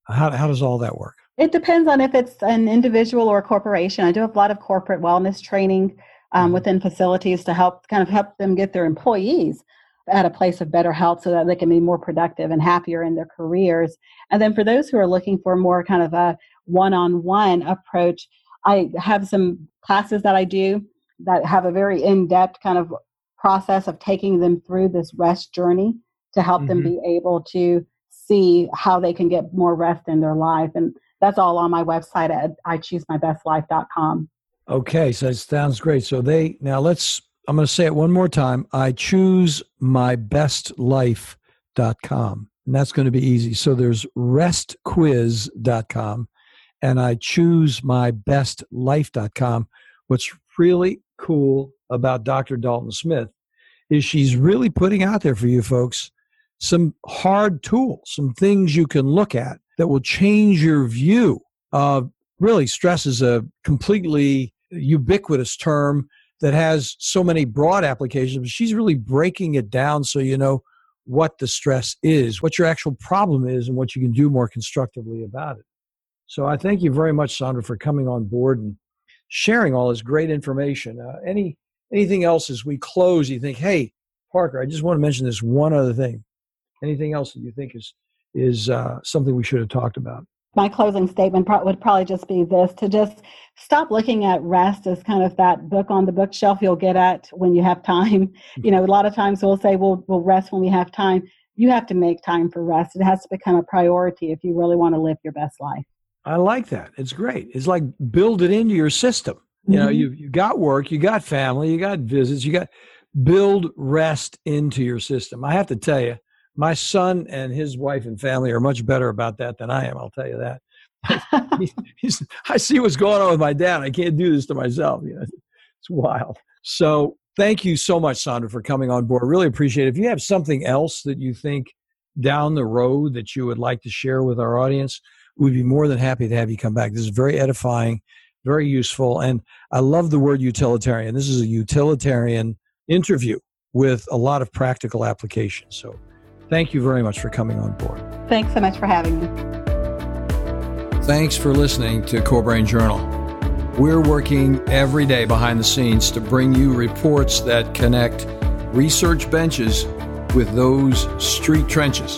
[0.03, 1.15] How how does all that work?
[1.39, 4.05] It depends on if it's an individual or a corporation.
[4.05, 5.97] I do have a lot of corporate wellness training
[6.33, 6.53] um, mm-hmm.
[6.53, 9.63] within facilities to help kind of help them get their employees
[10.09, 13.03] at a place of better health so that they can be more productive and happier
[13.03, 13.97] in their careers.
[14.31, 16.37] And then for those who are looking for more kind of a
[16.67, 18.27] one-on-one approach,
[18.65, 20.85] I have some classes that I do
[21.19, 22.93] that have a very in-depth kind of
[23.37, 25.95] process of taking them through this rest journey
[26.33, 26.83] to help mm-hmm.
[26.83, 30.71] them be able to see how they can get more rest in their life.
[30.75, 34.29] And that's all on my website at ichoosemybestlife.com.
[34.69, 36.03] Okay, so it sounds great.
[36.03, 38.67] So they now let's I'm going to say it one more time.
[38.73, 42.49] I choose mybestlife.com.
[42.65, 43.53] And that's going to be easy.
[43.53, 46.27] So there's restquiz.com
[46.81, 49.67] and I choose mybestlife.com.
[50.07, 52.57] What's really cool about Dr.
[52.57, 53.29] Dalton Smith
[53.89, 56.11] is she's really putting out there for you folks
[56.59, 61.39] some hard tools, some things you can look at that will change your view
[61.71, 62.09] of
[62.39, 66.09] really stress is a completely ubiquitous term
[66.41, 70.61] that has so many broad applications, but she's really breaking it down so you know
[71.05, 74.47] what the stress is, what your actual problem is, and what you can do more
[74.47, 75.65] constructively about it.
[76.27, 78.75] So I thank you very much, Saundra, for coming on board and
[79.29, 80.99] sharing all this great information.
[80.99, 81.57] Uh, any
[81.91, 83.29] anything else as we close?
[83.29, 83.93] You think, hey,
[84.31, 86.23] Parker, I just want to mention this one other thing.
[86.83, 87.93] Anything else that you think is
[88.33, 90.25] is uh, something we should have talked about?
[90.55, 93.21] My closing statement would probably just be this: to just
[93.55, 97.29] stop looking at rest as kind of that book on the bookshelf you'll get at
[97.31, 98.33] when you have time.
[98.57, 101.23] You know, a lot of times we'll say we'll we'll rest when we have time.
[101.55, 102.95] You have to make time for rest.
[102.95, 105.85] It has to become a priority if you really want to live your best life.
[106.27, 106.91] I like that.
[106.97, 107.49] It's great.
[107.53, 109.39] It's like build it into your system.
[109.65, 109.85] You mm-hmm.
[109.85, 112.67] know, you you got work, you got family, you got visits, you got
[113.23, 115.43] build rest into your system.
[115.43, 116.17] I have to tell you,
[116.55, 119.97] my son and his wife and family are much better about that than I am.
[119.97, 120.61] I'll tell you that.
[121.59, 123.81] he's, he's, I see what's going on with my dad.
[123.81, 125.03] I can't do this to myself.
[125.05, 126.37] You know, it's wild.
[126.63, 129.23] So thank you so much, Saundra, for coming on board.
[129.25, 129.91] Really appreciate it.
[129.91, 131.67] If you have something else that you think
[132.19, 134.99] down the road that you would like to share with our audience,
[135.37, 136.91] we'd be more than happy to have you come back.
[136.91, 138.01] This is very edifying,
[138.45, 141.15] very useful, and I love the word utilitarian.
[141.15, 142.57] This is a utilitarian
[142.87, 143.39] interview
[143.73, 145.75] with a lot of practical applications.
[145.75, 145.99] So
[146.49, 147.99] Thank you very much for coming on board.
[148.29, 149.27] Thanks so much for having me.
[151.03, 152.97] Thanks for listening to Core Brain Journal.
[153.77, 158.25] We're working every day behind the scenes to bring you reports that connect
[158.73, 159.85] research benches
[160.33, 162.17] with those street trenches.